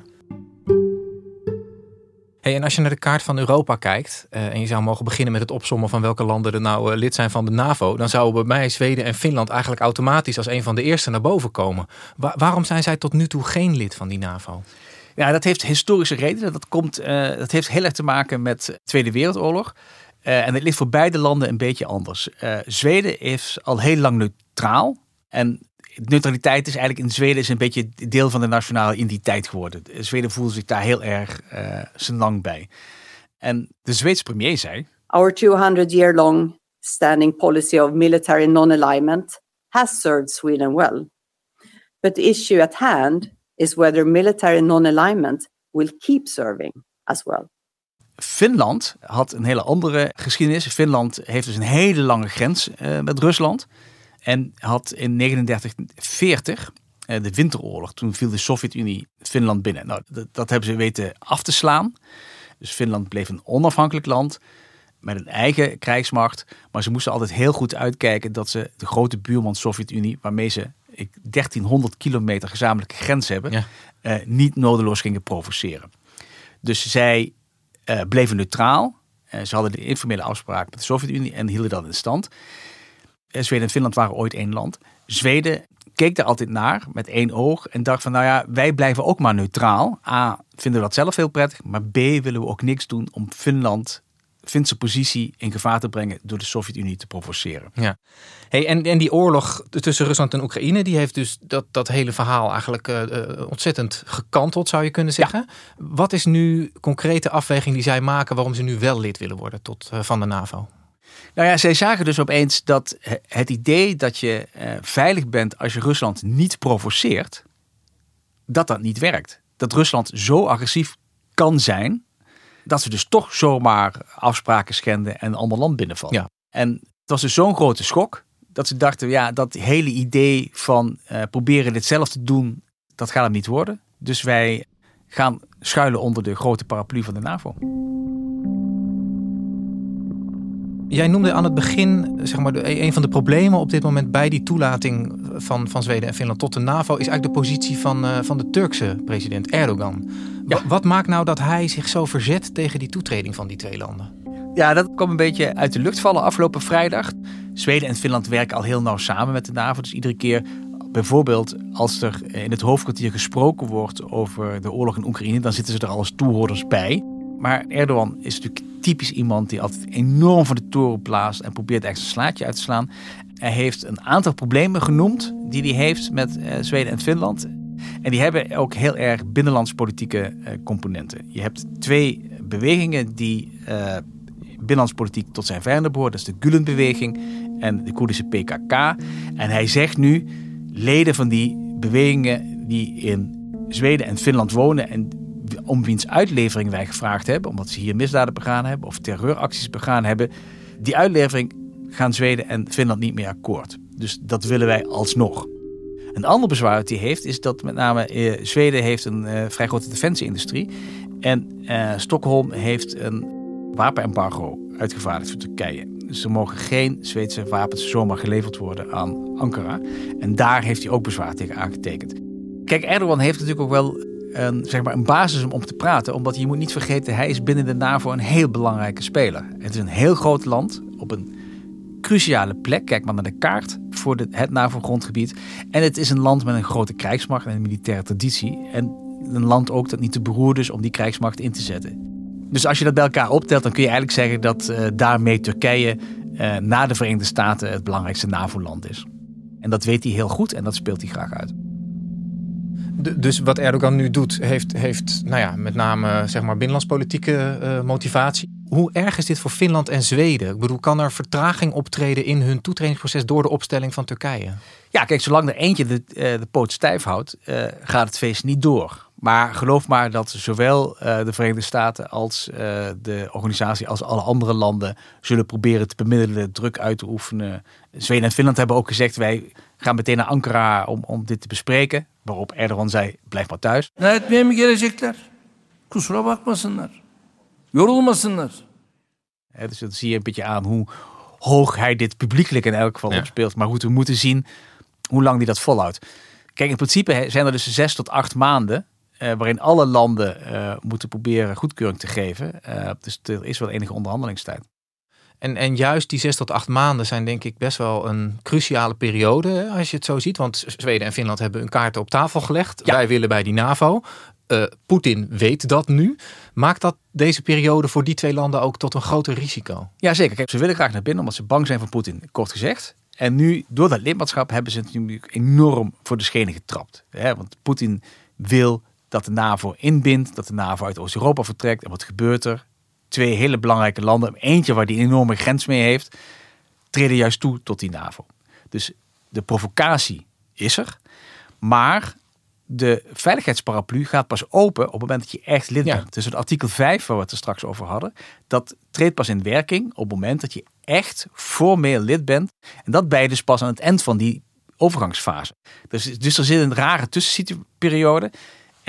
En 2.55 2.65
als 2.65 2.75
je 2.75 2.81
naar 2.81 2.91
de 2.91 2.97
kaart 2.97 3.23
van 3.23 3.39
Europa 3.39 3.77
kijkt 3.77 4.27
eh, 4.31 4.47
en 4.47 4.61
je 4.61 4.67
zou 4.67 4.83
mogen 4.83 5.05
beginnen 5.05 5.33
met 5.33 5.43
het 5.43 5.51
opsommen 5.51 5.89
van 5.89 6.01
welke 6.01 6.25
landen 6.25 6.53
er 6.53 6.61
nou 6.61 6.93
eh, 6.93 6.99
lid 6.99 7.15
zijn 7.15 7.31
van 7.31 7.45
de 7.45 7.51
NAVO, 7.51 7.97
dan 7.97 8.09
zouden 8.09 8.35
bij 8.35 8.57
mij 8.57 8.69
Zweden 8.69 9.05
en 9.05 9.15
Finland 9.15 9.49
eigenlijk 9.49 9.81
automatisch 9.81 10.37
als 10.37 10.47
een 10.47 10.63
van 10.63 10.75
de 10.75 10.83
eerste 10.83 11.11
naar 11.11 11.21
boven 11.21 11.51
komen. 11.51 11.87
Wa- 12.17 12.35
waarom 12.37 12.65
zijn 12.65 12.83
zij 12.83 12.97
tot 12.97 13.13
nu 13.13 13.27
toe 13.27 13.45
geen 13.45 13.77
lid 13.77 13.95
van 13.95 14.09
die 14.09 14.19
NAVO? 14.19 14.63
Ja, 15.15 15.33
dat 15.33 15.45
heeft 15.45 15.63
historische 15.63 16.15
redenen. 16.15 16.53
Dat, 16.53 16.69
komt, 16.69 16.99
eh, 16.99 17.37
dat 17.37 17.51
heeft 17.51 17.69
heel 17.69 17.85
erg 17.85 17.93
te 17.93 18.03
maken 18.03 18.43
met 18.43 18.65
de 18.65 18.81
Tweede 18.85 19.13
Wereldoorlog. 19.13 19.75
En 20.21 20.55
het 20.55 20.63
ligt 20.63 20.77
voor 20.77 20.89
beide 20.89 21.19
landen 21.19 21.49
een 21.49 21.57
beetje 21.57 21.87
anders. 21.87 22.29
Zweden 22.67 23.21
is 23.21 23.59
al 23.63 23.81
heel 23.81 23.97
lang 23.97 24.17
neutraal. 24.17 24.97
En 25.29 25.70
neutraliteit 25.95 26.67
is 26.67 26.77
eigenlijk 26.77 27.07
in 27.07 27.15
Zweden 27.15 27.37
is 27.37 27.49
een 27.49 27.59
beetje 27.59 27.89
deel 28.09 28.31
van 28.31 28.41
de 28.41 28.47
nationale 28.47 28.95
identiteit 28.95 29.49
geworden. 29.49 29.83
Zweden 29.99 30.31
voelde 30.31 30.53
zich 30.53 30.65
daar 30.65 30.83
heel 30.83 31.03
erg 31.03 31.41
eh 31.41 31.83
zijn 31.95 32.19
lang 32.19 32.43
bij. 32.43 32.69
En 33.39 33.69
de 33.83 33.93
Zweedse 33.93 34.23
premier 34.23 34.59
zei... 34.59 34.87
Our 35.07 35.35
200 35.35 35.93
year 35.93 36.15
long 36.15 36.59
standing 36.81 37.37
policy 37.37 37.79
of 37.79 37.93
military 37.93 38.45
non 38.45 38.73
alignment 38.73 39.41
has 39.69 40.01
served 40.01 40.31
Sweden 40.31 40.75
well. 40.75 41.09
But 42.01 42.15
the 42.15 42.23
issue 42.23 42.63
at 42.63 42.75
hand 42.75 43.31
is 43.55 43.75
whether 43.75 44.07
military 44.07 44.61
non 44.61 44.87
alignment 44.87 45.49
will 45.71 45.93
keep 45.99 46.29
serving 46.29 46.73
as 47.05 47.23
well. 47.23 47.49
Finland 48.17 48.97
had 49.01 49.33
een 49.33 49.45
hele 49.45 49.63
andere 49.63 50.13
geschiedenis. 50.15 50.67
Finland 50.67 51.21
heeft 51.25 51.47
dus 51.47 51.57
een 51.57 51.63
hele 51.63 52.01
lange 52.01 52.29
grens 52.29 52.71
eh, 52.71 53.01
met 53.01 53.19
Rusland. 53.19 53.67
En 54.21 54.53
had 54.59 54.93
in 54.93 55.19
3940 55.19 56.73
eh, 57.07 57.23
de 57.23 57.31
Winteroorlog. 57.31 57.95
Toen 57.95 58.15
viel 58.15 58.31
de 58.31 58.37
Sovjet-Unie 58.37 59.07
Finland 59.19 59.63
binnen. 59.63 59.87
Nou, 59.87 60.03
dat, 60.09 60.27
dat 60.33 60.51
hebben 60.51 60.69
ze 60.69 60.77
weten 60.77 61.13
af 61.19 61.43
te 61.43 61.53
slaan. 61.53 61.93
Dus 62.59 62.71
Finland 62.71 63.09
bleef 63.09 63.29
een 63.29 63.41
onafhankelijk 63.45 64.07
land 64.07 64.39
met 65.01 65.17
een 65.17 65.27
eigen 65.29 65.79
krijgsmacht. 65.79 66.45
Maar 66.73 66.83
ze 66.83 66.91
moesten 66.91 67.13
altijd 67.13 67.33
heel 67.33 67.53
goed 67.53 67.75
uitkijken 67.75 68.33
dat 68.33 68.49
ze 68.49 68.71
de 68.77 68.87
grote 68.87 69.19
buurman 69.19 69.55
Sovjet-Unie, 69.55 70.19
waarmee 70.21 70.49
ze 70.49 70.71
ik, 70.91 71.17
1300 71.23 71.97
kilometer 71.97 72.49
gezamenlijke 72.49 72.95
grens 72.95 73.29
hebben, 73.29 73.51
Ja. 73.53 73.67
eh, 74.01 74.27
niet 74.27 74.57
nodeloos 74.57 75.01
gingen 75.01 75.23
provoceren. 75.23 75.91
Dus 76.61 76.91
zij 76.91 77.33
eh, 77.85 78.01
bleven 78.09 78.37
neutraal. 78.37 78.99
Eh, 79.25 79.45
ze 79.45 79.55
hadden 79.55 79.73
de 79.73 79.85
informele 79.85 80.23
afspraak 80.23 80.71
met 80.71 80.79
de 80.79 80.85
Sovjet-Unie 80.85 81.33
en 81.33 81.49
hielden 81.49 81.71
dat 81.71 81.85
in 81.85 81.95
stand. 81.95 82.29
Zweden 83.31 83.65
en 83.67 83.71
Finland 83.71 83.95
waren 83.95 84.15
ooit 84.15 84.35
één 84.35 84.53
land. 84.53 84.79
Zweden 85.07 85.67
keek 85.95 86.15
daar 86.15 86.27
altijd 86.27 86.49
naar 86.49 86.87
met 86.93 87.09
één 87.09 87.33
oog 87.33 87.67
en 87.67 87.83
dacht 87.83 88.03
van 88.03 88.13
nou 88.13 88.25
ja, 88.25 88.45
wij 88.49 88.73
blijven 88.73 89.05
ook 89.05 89.19
maar 89.19 89.35
neutraal. 89.35 89.99
A, 90.09 90.39
vinden 90.55 90.81
we 90.81 90.87
dat 90.87 90.95
zelf 90.95 91.17
heel 91.17 91.29
prettig, 91.29 91.65
maar 91.65 91.83
B, 91.83 91.95
willen 91.95 92.41
we 92.41 92.47
ook 92.47 92.63
niks 92.63 92.87
doen 92.87 93.09
om 93.13 93.33
Finland, 93.33 94.03
Finse 94.45 94.77
positie 94.77 95.35
in 95.37 95.53
gevaar 95.53 95.81
te 95.81 95.89
brengen 95.89 96.19
door 96.23 96.39
de 96.39 96.45
Sovjet-Unie 96.45 96.97
te 96.97 97.07
provoceren. 97.07 97.71
Ja. 97.75 97.97
Hey, 98.49 98.67
en, 98.67 98.83
en 98.83 98.99
die 98.99 99.13
oorlog 99.13 99.63
tussen 99.71 100.07
Rusland 100.07 100.35
en 100.35 100.43
Oekraïne, 100.43 100.83
die 100.83 100.97
heeft 100.97 101.15
dus 101.15 101.39
dat, 101.41 101.65
dat 101.71 101.89
hele 101.89 102.13
verhaal 102.13 102.51
eigenlijk 102.51 102.89
eh, 102.89 103.03
eh, 103.03 103.51
ontzettend 103.51 104.03
gekanteld, 104.07 104.69
zou 104.69 104.85
je 104.85 104.91
kunnen 104.91 105.13
zeggen. 105.13 105.49
Wat 105.77 106.13
is 106.13 106.25
nu 106.25 106.73
concrete 106.81 107.31
afweging 107.31 107.75
die 107.75 107.85
zij 107.85 108.01
maken 108.01 108.35
waarom 108.37 108.55
ze 108.55 108.63
nu 108.63 108.79
wel 108.79 109.01
lid 109.01 109.19
willen 109.19 109.37
worden 109.37 109.63
tot, 109.63 109.89
eh, 109.93 110.03
van 110.03 110.21
de 110.21 110.27
NAVO? 110.27 110.69
Nou 111.35 111.49
ja, 111.49 111.57
zij 111.57 111.75
zagen 111.75 112.05
dus 112.05 112.19
opeens 112.19 112.65
dat 112.65 112.97
he- 113.01 113.17
het 113.27 113.51
idee 113.51 113.97
dat 113.97 114.19
je 114.19 114.49
eh, 114.53 114.73
veilig 114.81 115.29
bent 115.29 115.59
als 115.59 115.73
je 115.73 115.81
Rusland 115.81 116.23
niet 116.23 116.59
provoceert, 116.59 117.45
dat 118.47 118.67
dat 118.67 118.81
niet 118.81 118.99
werkt. 118.99 119.41
Dat 119.57 119.73
Rusland 119.73 120.11
zo 120.15 120.47
agressief 120.47 120.97
kan 121.35 121.61
zijn, 121.61 122.05
dat 122.65 122.83
ze 122.83 122.91
dus 122.91 123.05
toch 123.09 123.35
zomaar 123.35 123.95
afspraken 124.15 124.75
schenden 124.75 125.19
en 125.19 125.27
een 125.27 125.35
ander 125.39 125.59
land 125.59 125.77
binnenvallen. 125.77 126.17
Ja. 126.17 126.31
En 126.51 126.71
het 126.81 127.11
was 127.11 127.21
dus 127.21 127.35
zo'n 127.35 127.55
grote 127.55 127.85
schok, 127.85 128.25
dat 128.53 128.69
ze 128.69 128.77
dachten, 128.77 129.09
ja, 129.09 129.33
dat 129.33 129.53
hele 129.53 129.91
idee 129.91 130.49
van 130.53 130.99
eh, 131.05 131.23
proberen 131.31 131.73
dit 131.73 131.85
zelf 131.85 132.09
te 132.09 132.23
doen, 132.23 132.63
dat 132.95 133.11
gaat 133.11 133.23
hem 133.23 133.33
niet 133.33 133.47
worden. 133.47 133.81
Dus 133.99 134.23
wij 134.23 134.65
gaan 135.07 135.41
schuilen 135.61 136.01
onder 136.01 136.23
de 136.23 136.35
grote 136.35 136.65
paraplu 136.65 137.03
van 137.03 137.15
de 137.15 137.21
NAVO. 137.21 137.55
Jij 140.91 141.09
noemde 141.09 141.33
aan 141.33 141.45
het 141.45 141.55
begin, 141.55 142.21
zeg 142.23 142.39
maar, 142.41 142.53
de- 142.53 142.81
een 142.83 142.93
van 142.93 143.03
de 143.03 143.09
problemen 143.09 143.59
op 143.59 143.71
dit 143.71 143.83
moment 143.83 144.11
bij 144.11 144.29
die 144.29 144.43
toelating 144.43 145.21
van, 145.35 145.69
van 145.69 145.83
Zweden 145.83 146.09
en 146.09 146.15
Finland 146.15 146.39
tot 146.39 146.53
de 146.53 146.61
NAVO 146.61 146.93
is 146.97 147.07
eigenlijk 147.09 147.23
de 147.23 147.41
positie 147.41 147.79
van, 147.79 148.05
eh, 148.05 148.19
van 148.23 148.39
de 148.39 148.51
Turkse 148.51 148.97
president 149.05 149.51
Erdogan. 149.51 150.11
Wa- 150.47 150.61
Wat 150.69 150.85
maakt 150.85 151.09
nou 151.09 151.25
dat 151.25 151.39
hij 151.39 151.69
zich 151.69 151.89
zo 151.89 152.05
verzet 152.05 152.55
tegen 152.55 152.79
die 152.79 152.89
toetreding 152.89 153.35
van 153.35 153.47
die 153.47 153.57
twee 153.57 153.77
landen? 153.79 154.13
Ja, 154.55 154.75
dat 154.75 154.91
kwam 154.95 155.11
een 155.11 155.17
beetje 155.17 155.55
uit 155.55 155.73
de 155.73 155.79
lucht 155.79 156.01
vallen 156.01 156.23
afgelopen 156.23 156.61
vrijdag. 156.61 157.13
Zweden 157.55 157.89
en 157.89 157.95
Finland 157.97 158.29
werken 158.29 158.57
al 158.57 158.63
heel 158.63 158.83
nauw 158.83 158.97
samen 158.97 159.33
met 159.33 159.45
de 159.47 159.53
NAVO. 159.53 159.81
Dus 159.81 159.93
iedere 159.93 160.15
keer, 160.15 160.43
bijvoorbeeld 160.93 161.55
als 161.73 162.03
er 162.03 162.21
in 162.27 162.51
het 162.51 162.61
hoofdkwartier 162.61 163.11
gesproken 163.11 163.67
wordt 163.67 164.11
over 164.11 164.61
de 164.61 164.73
oorlog 164.73 164.97
in 164.97 165.07
Oekraïne, 165.07 165.41
dan 165.41 165.53
zitten 165.53 165.75
ze 165.75 165.81
er 165.81 165.89
als 165.89 166.13
toehoorders 166.17 166.67
bij. 166.67 167.05
Maar 167.39 167.65
Erdogan 167.69 168.17
is 168.21 168.41
natuurlijk 168.41 168.65
typisch 168.81 169.13
iemand 169.13 169.51
die 169.51 169.61
altijd 169.61 169.91
enorm 169.91 170.45
van 170.45 170.57
de 170.57 170.69
toren 170.69 171.03
blaast 171.03 171.41
en 171.41 171.53
probeert 171.53 171.85
echt 171.85 171.99
een 171.99 172.05
slaatje 172.05 172.45
uit 172.45 172.55
te 172.55 172.61
slaan. 172.61 172.91
Hij 173.35 173.53
heeft 173.53 173.85
een 173.85 174.01
aantal 174.01 174.35
problemen 174.35 174.83
genoemd 174.83 175.35
die 175.49 175.63
hij 175.63 175.85
heeft 175.85 176.11
met 176.11 176.39
eh, 176.39 176.57
Zweden 176.61 176.93
en 176.93 177.01
Finland. 177.01 177.49
En 178.03 178.11
die 178.11 178.21
hebben 178.21 178.57
ook 178.57 178.75
heel 178.75 178.97
erg 178.97 179.27
binnenlandspolitieke 179.27 180.21
eh, 180.21 180.55
componenten. 180.65 181.25
Je 181.29 181.41
hebt 181.41 181.65
twee 181.79 182.31
bewegingen 182.43 183.15
die 183.15 183.53
eh, 183.65 183.97
binnenlandspolitiek 184.57 185.33
tot 185.33 185.47
zijn 185.47 185.63
vijanden 185.63 185.93
behoren. 185.93 186.13
Dat 186.13 186.21
is 186.21 186.27
de 186.27 186.49
Gulen-beweging 186.49 187.21
en 187.59 187.85
de 187.85 187.93
Koerdische 187.93 188.25
PKK. 188.25 188.73
En 189.35 189.51
hij 189.51 189.67
zegt 189.67 189.97
nu, 189.97 190.27
leden 190.73 191.15
van 191.15 191.29
die 191.29 191.57
bewegingen 191.81 192.69
die 192.69 192.95
in 192.95 193.39
Zweden 193.69 194.07
en 194.07 194.17
Finland 194.17 194.53
wonen... 194.53 194.91
en 194.91 195.09
om 195.65 195.85
wiens 195.85 196.09
uitlevering 196.09 196.71
wij 196.71 196.87
gevraagd 196.87 197.27
hebben... 197.27 197.51
omdat 197.51 197.69
ze 197.69 197.81
hier 197.81 197.97
misdaden 197.97 198.35
begaan 198.35 198.65
hebben 198.65 198.89
of 198.89 198.99
terreuracties 198.99 199.71
begaan 199.71 200.05
hebben... 200.05 200.31
die 200.79 200.97
uitlevering 200.97 201.53
gaan 201.89 202.13
Zweden 202.13 202.49
en 202.49 202.67
Finland 202.69 203.01
niet 203.01 203.15
meer 203.15 203.29
akkoord. 203.29 203.77
Dus 203.97 204.19
dat 204.21 204.45
willen 204.45 204.67
wij 204.67 204.87
alsnog. 204.87 205.47
Een 206.13 206.25
ander 206.25 206.49
bezwaar 206.49 206.77
dat 206.77 206.89
hij 206.89 206.99
heeft 206.99 207.25
is 207.25 207.41
dat 207.41 207.63
met 207.63 207.75
name 207.75 208.07
eh, 208.07 208.45
Zweden 208.45 208.83
heeft 208.83 209.05
een 209.05 209.25
eh, 209.27 209.45
vrij 209.49 209.67
grote 209.67 209.89
defensieindustrie. 209.89 210.69
En 211.21 211.63
eh, 211.65 211.93
Stockholm 211.97 212.53
heeft 212.53 212.99
een 212.99 213.27
wapenembargo 213.75 214.59
uitgevaardigd 214.79 215.31
voor 215.31 215.41
Turkije. 215.41 215.97
Dus 216.07 216.25
er 216.25 216.31
mogen 216.31 216.57
geen 216.57 216.99
Zweedse 217.01 217.45
wapens 217.45 217.91
zomaar 217.91 218.19
geleverd 218.19 218.57
worden 218.57 218.93
aan 218.93 219.39
Ankara. 219.39 219.81
En 220.21 220.35
daar 220.35 220.63
heeft 220.63 220.83
hij 220.83 220.93
ook 220.93 221.03
bezwaar 221.03 221.35
tegen 221.35 221.57
aangetekend. 221.57 222.15
Kijk, 222.65 222.83
Erdogan 222.83 223.19
heeft 223.19 223.39
natuurlijk 223.39 223.61
ook 223.61 223.71
wel 223.71 224.05
een, 224.33 224.65
zeg 224.65 224.83
maar 224.83 224.95
een 224.95 225.05
basis 225.05 225.45
om 225.45 225.65
te 225.65 225.75
praten. 225.75 226.15
Omdat 226.15 226.37
je 226.37 226.47
moet 226.47 226.59
niet 226.59 226.73
vergeten, 226.73 227.15
hij 227.15 227.29
is 227.29 227.43
binnen 227.43 227.65
de 227.65 227.75
NAVO 227.75 228.13
een 228.13 228.19
heel 228.19 228.49
belangrijke 228.49 229.03
speler. 229.03 229.45
Het 229.59 229.75
is 229.75 229.81
een 229.81 229.87
heel 229.87 230.15
groot 230.15 230.45
land 230.45 230.83
op 230.99 231.11
een 231.11 231.35
cruciale 232.01 232.55
plek. 232.55 232.85
Kijk 232.85 233.05
maar 233.05 233.15
naar 233.15 233.23
de 233.23 233.39
kaart 233.39 233.79
voor 233.91 234.17
het 234.17 234.51
NAVO-grondgebied. 234.51 235.35
En 235.71 235.83
het 235.83 235.97
is 235.97 236.11
een 236.11 236.21
land 236.21 236.45
met 236.45 236.55
een 236.55 236.65
grote 236.65 236.93
krijgsmacht 236.93 237.47
en 237.47 237.55
een 237.55 237.63
militaire 237.63 238.05
traditie. 238.05 238.69
En 238.73 238.95
een 239.23 239.45
land 239.45 239.71
ook 239.71 239.89
dat 239.89 240.01
niet 240.01 240.13
te 240.13 240.21
beroerd 240.21 240.59
is 240.59 240.71
om 240.71 240.81
die 240.81 240.91
krijgsmacht 240.91 241.41
in 241.41 241.53
te 241.53 241.61
zetten. 241.61 242.09
Dus 242.51 242.67
als 242.67 242.79
je 242.79 242.85
dat 242.85 242.95
bij 242.95 243.05
elkaar 243.05 243.31
optelt, 243.31 243.63
dan 243.63 243.73
kun 243.73 243.83
je 243.83 243.89
eigenlijk 243.89 244.19
zeggen 244.19 244.41
dat 244.41 244.69
uh, 244.71 244.87
daarmee 244.95 245.41
Turkije 245.41 245.97
uh, 246.33 246.57
na 246.57 246.87
de 246.87 246.95
Verenigde 246.95 247.25
Staten 247.25 247.71
het 247.71 247.85
belangrijkste 247.85 248.27
NAVO-land 248.27 248.91
is. 248.91 249.07
En 249.61 249.71
dat 249.71 249.85
weet 249.85 250.05
hij 250.05 250.13
heel 250.13 250.29
goed 250.29 250.53
en 250.53 250.65
dat 250.65 250.75
speelt 250.75 251.01
hij 251.01 251.11
graag 251.11 251.33
uit. 251.33 251.53
Dus 253.17 253.39
wat 253.39 253.59
Erdogan 253.59 253.97
nu 253.97 254.11
doet, 254.11 254.39
heeft, 254.43 254.77
heeft 254.77 255.23
nou 255.25 255.41
ja, 255.41 255.57
met 255.57 255.75
name 255.75 256.23
zeg 256.27 256.43
maar, 256.43 256.57
binnenlandspolitieke 256.57 257.59
uh, 257.63 257.81
motivatie. 257.81 258.59
Hoe 258.69 258.93
erg 258.93 259.19
is 259.19 259.27
dit 259.27 259.39
voor 259.39 259.51
Finland 259.51 259.89
en 259.89 260.03
Zweden? 260.03 260.51
Ik 260.51 260.59
bedoel, 260.59 260.79
kan 260.79 261.01
er 261.01 261.13
vertraging 261.13 261.73
optreden 261.73 262.25
in 262.25 262.41
hun 262.41 262.61
toetredingsproces 262.61 263.27
door 263.27 263.43
de 263.43 263.49
opstelling 263.49 263.95
van 263.95 264.05
Turkije? 264.05 264.51
Ja, 264.91 265.05
kijk, 265.05 265.21
zolang 265.21 265.49
er 265.49 265.55
eentje 265.57 265.87
de, 265.87 266.03
uh, 266.09 266.15
de 266.15 266.47
poot 266.51 266.73
stijf 266.73 267.03
houdt, 267.03 267.37
uh, 267.45 267.63
gaat 267.83 268.07
het 268.07 268.19
feest 268.19 268.45
niet 268.45 268.63
door. 268.63 269.09
Maar 269.15 269.55
geloof 269.55 269.89
maar 269.89 270.11
dat 270.11 270.31
zowel 270.31 270.97
de 270.99 271.33
Verenigde 271.33 271.61
Staten 271.61 272.11
als 272.11 272.51
de 273.03 273.29
organisatie 273.33 273.89
als 273.89 274.03
alle 274.03 274.21
andere 274.21 274.55
landen 274.55 274.97
zullen 275.21 275.47
proberen 275.47 275.89
te 275.89 275.95
bemiddelen, 275.95 276.53
druk 276.53 276.79
uit 276.79 276.99
te 276.99 277.09
oefenen. 277.09 277.63
Zweden 277.93 278.25
en 278.25 278.33
Finland 278.33 278.57
hebben 278.57 278.77
ook 278.77 278.89
gezegd, 278.89 279.17
wij 279.17 279.53
gaan 279.81 279.95
meteen 279.95 280.17
naar 280.17 280.27
Ankara 280.27 280.85
om, 280.85 281.03
om 281.07 281.25
dit 281.25 281.41
te 281.41 281.49
bespreken. 281.49 282.07
Waarop 282.23 282.53
Erdogan 282.53 282.89
zei, 282.91 283.15
blijf 283.29 283.49
maar 283.49 283.59
thuis. 283.59 283.91
Etmeye 283.95 284.55
gelecekler? 284.55 285.17
Kusura 285.89 286.23
bakmasınlar. 286.23 286.91
Yorulmasınlar. 287.71 288.51
Dus 289.69 289.79
dat 289.79 289.95
zie 289.95 290.11
je 290.11 290.17
een 290.17 290.23
beetje 290.23 290.45
aan 290.45 290.65
hoe 290.65 290.87
hoog 291.39 291.77
hij 291.77 291.97
dit 291.97 292.17
publiekelijk 292.17 292.67
in 292.67 292.75
elk 292.75 292.95
geval 292.95 293.13
Ja. 293.13 293.19
opspeelt. 293.19 293.57
Maar 293.57 293.67
goed, 293.69 293.83
we 293.83 293.89
moeten 293.89 294.15
zien 294.17 294.47
hoe 295.09 295.23
lang 295.23 295.37
hij 295.37 295.47
dat 295.47 295.61
volhoudt. 295.61 296.07
Kijk, 296.55 296.71
in 296.71 296.77
principe 296.77 297.25
zijn 297.29 297.47
er 297.47 297.53
dus 297.53 297.73
zes 297.73 297.95
tot 297.95 298.09
acht 298.11 298.35
maanden 298.35 298.87
eh, 299.19 299.33
waarin 299.33 299.61
alle 299.61 299.87
landen 299.87 300.45
eh, 300.45 300.77
moeten 300.81 301.09
proberen 301.09 301.57
goedkeuring 301.57 301.99
te 301.99 302.07
geven. 302.07 302.63
Eh, 302.63 302.91
dus 303.01 303.21
er 303.23 303.45
is 303.45 303.59
wel 303.59 303.71
enige 303.71 303.93
onderhandelingstijd. 303.93 304.69
En, 305.41 305.57
en 305.57 305.77
juist 305.77 306.09
die 306.09 306.19
zes 306.19 306.37
tot 306.37 306.51
acht 306.51 306.69
maanden 306.69 307.07
zijn 307.07 307.25
denk 307.25 307.45
ik 307.45 307.59
best 307.59 307.79
wel 307.79 308.09
een 308.09 308.39
cruciale 308.43 308.95
periode 308.95 309.71
als 309.77 309.91
je 309.91 309.97
het 309.97 310.05
zo 310.05 310.19
ziet. 310.19 310.37
Want 310.37 310.65
Zweden 310.67 311.07
en 311.07 311.13
Finland 311.13 311.39
hebben 311.39 311.61
hun 311.61 311.69
kaarten 311.69 312.01
op 312.01 312.11
tafel 312.11 312.41
gelegd. 312.41 312.83
Wij 312.85 313.09
willen 313.09 313.29
bij 313.29 313.43
die 313.43 313.53
NAVO. 313.53 314.01
Eh, 314.47 314.63
Poetin 314.87 315.27
weet 315.31 315.69
dat 315.69 315.89
nu. 315.89 316.17
Maakt 316.55 316.81
dat 316.81 316.97
deze 317.11 317.43
periode 317.43 317.89
voor 317.89 318.05
die 318.05 318.15
twee 318.15 318.35
landen 318.35 318.61
ook 318.61 318.77
tot 318.77 318.95
een 318.95 319.03
groter 319.03 319.35
risico? 319.35 319.89
Ja, 319.97 320.15
zeker. 320.15 320.37
Kijk, 320.37 320.51
ze 320.51 320.59
willen 320.59 320.75
graag 320.75 320.93
naar 320.93 321.03
binnen 321.03 321.21
omdat 321.21 321.37
ze 321.37 321.43
bang 321.43 321.67
zijn 321.67 321.79
voor 321.79 321.89
Poetin, 321.89 322.23
kort 322.33 322.53
gezegd. 322.53 322.95
En 323.17 323.35
nu, 323.35 323.65
door 323.69 323.89
dat 323.89 324.01
lidmaatschap, 324.01 324.51
hebben 324.51 324.73
ze 324.73 324.79
het 324.79 324.87
natuurlijk 324.87 325.35
enorm 325.35 325.95
voor 326.03 326.17
de 326.17 326.23
schenen 326.23 326.55
getrapt. 326.55 327.05
Hè? 327.11 327.35
Want 327.35 327.57
Poetin 327.63 328.03
wil 328.37 328.83
dat 329.09 329.25
de 329.25 329.31
NAVO 329.31 329.75
inbindt, 329.77 330.35
dat 330.35 330.47
de 330.47 330.53
NAVO 330.53 330.87
uit 330.87 330.99
Oost-Europa 330.99 331.43
vertrekt. 331.43 331.85
En 331.85 331.91
wat 331.91 332.03
gebeurt 332.03 332.45
er? 332.45 332.67
Twee 333.11 333.35
hele 333.35 333.59
belangrijke 333.59 334.01
landen, 334.01 334.35
eentje 334.35 334.75
waar 334.75 334.87
die 334.87 334.99
een 334.99 335.05
enorme 335.07 335.35
grens 335.35 335.67
mee 335.67 335.83
heeft, 335.83 336.17
treden 336.91 337.17
juist 337.17 337.41
toe 337.41 337.63
tot 337.63 337.79
die 337.79 337.91
NAVO. 337.91 338.27
Dus 338.69 338.93
de 339.29 339.43
provocatie 339.43 340.27
is 340.55 340.77
er, 340.77 340.99
maar 341.59 342.15
de 342.67 343.03
veiligheidsparaplu 343.13 344.05
gaat 344.05 344.27
pas 344.27 344.51
open 344.51 344.87
op 344.87 344.93
het 344.93 345.01
moment 345.01 345.21
dat 345.21 345.31
je 345.31 345.41
echt 345.45 345.71
lid 345.71 345.85
Ja. 345.85 345.97
bent. 345.97 346.13
Dus 346.15 346.25
het 346.25 346.35
artikel 346.35 346.69
5, 346.69 347.07
waar 347.07 347.17
we 347.17 347.23
het 347.23 347.33
er 347.33 347.37
straks 347.39 347.65
over 347.65 347.87
hadden, 347.87 348.13
dat 348.47 348.75
treedt 348.91 349.15
pas 349.15 349.29
in 349.29 349.43
werking 349.43 349.91
op 349.95 350.11
het 350.11 350.21
moment 350.21 350.41
dat 350.41 350.53
je 350.53 350.65
echt 350.85 351.27
formeel 351.33 352.01
lid 352.01 352.25
bent. 352.25 352.53
En 352.85 352.93
dat 352.93 353.05
je 353.09 353.29
dus 353.29 353.43
pas 353.43 353.63
aan 353.63 353.69
het 353.69 353.81
eind 353.81 354.03
van 354.03 354.17
die 354.17 354.43
overgangsfase. 354.77 355.55
Dus, 355.89 356.19
dus 356.19 356.39
er 356.39 356.45
zit 356.45 356.61
een 356.63 356.75
rare 356.75 357.09
tussenperiode. 357.09 358.31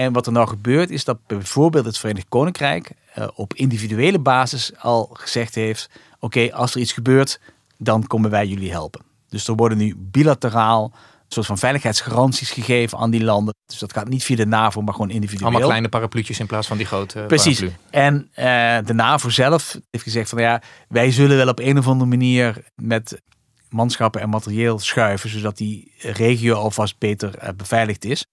En 0.01 0.13
wat 0.13 0.25
er 0.25 0.31
nou 0.31 0.47
gebeurt 0.47 0.89
is 0.89 1.03
dat 1.03 1.17
bijvoorbeeld 1.27 1.85
het 1.85 1.97
Verenigd 1.97 2.25
Koninkrijk 2.29 2.91
eh, 3.13 3.27
op 3.33 3.53
individuele 3.53 4.19
basis 4.19 4.71
al 4.77 5.09
gezegd 5.13 5.55
heeft: 5.55 5.89
oké, 6.19 6.53
als 6.53 6.75
er 6.75 6.81
iets 6.81 6.91
gebeurt, 6.91 7.39
dan 7.77 8.07
komen 8.07 8.29
wij 8.29 8.47
jullie 8.47 8.71
helpen. 8.71 9.01
Dus 9.29 9.47
er 9.47 9.55
worden 9.55 9.77
nu 9.77 9.95
bilateraal 9.97 10.83
een 10.93 11.37
soort 11.37 11.45
van 11.45 11.57
veiligheidsgaranties 11.57 12.51
gegeven 12.51 12.97
aan 12.97 13.09
die 13.11 13.23
landen. 13.23 13.53
Dus 13.65 13.79
dat 13.79 13.93
gaat 13.93 14.07
niet 14.07 14.23
via 14.23 14.35
de 14.35 14.45
NAVO, 14.45 14.81
maar 14.81 14.93
gewoon 14.93 15.09
individueel. 15.09 15.49
Allemaal 15.49 15.67
kleine 15.67 15.89
parapluutjes 15.89 16.39
in 16.39 16.47
plaats 16.47 16.67
van 16.67 16.77
die 16.77 16.85
grote 16.85 17.23
Precies. 17.27 17.59
paraplu. 17.59 17.79
En 17.89 18.29
eh, 18.33 18.85
de 18.85 18.93
NAVO 18.93 19.29
zelf 19.29 19.77
heeft 19.89 20.03
gezegd 20.03 20.29
van 20.29 20.41
ja, 20.41 20.61
wij 20.87 21.11
zullen 21.11 21.37
wel 21.37 21.47
op 21.47 21.59
een 21.59 21.77
of 21.77 21.87
andere 21.87 22.09
manier 22.09 22.63
met 22.75 23.21
manschappen 23.69 24.21
en 24.21 24.29
materieel 24.29 24.79
schuiven, 24.79 25.29
zodat 25.29 25.57
die 25.57 25.91
regio 25.99 26.55
alvast 26.55 26.97
beter 26.97 27.37
eh, 27.37 27.49
beveiligd 27.57 28.05
is. 28.05 28.25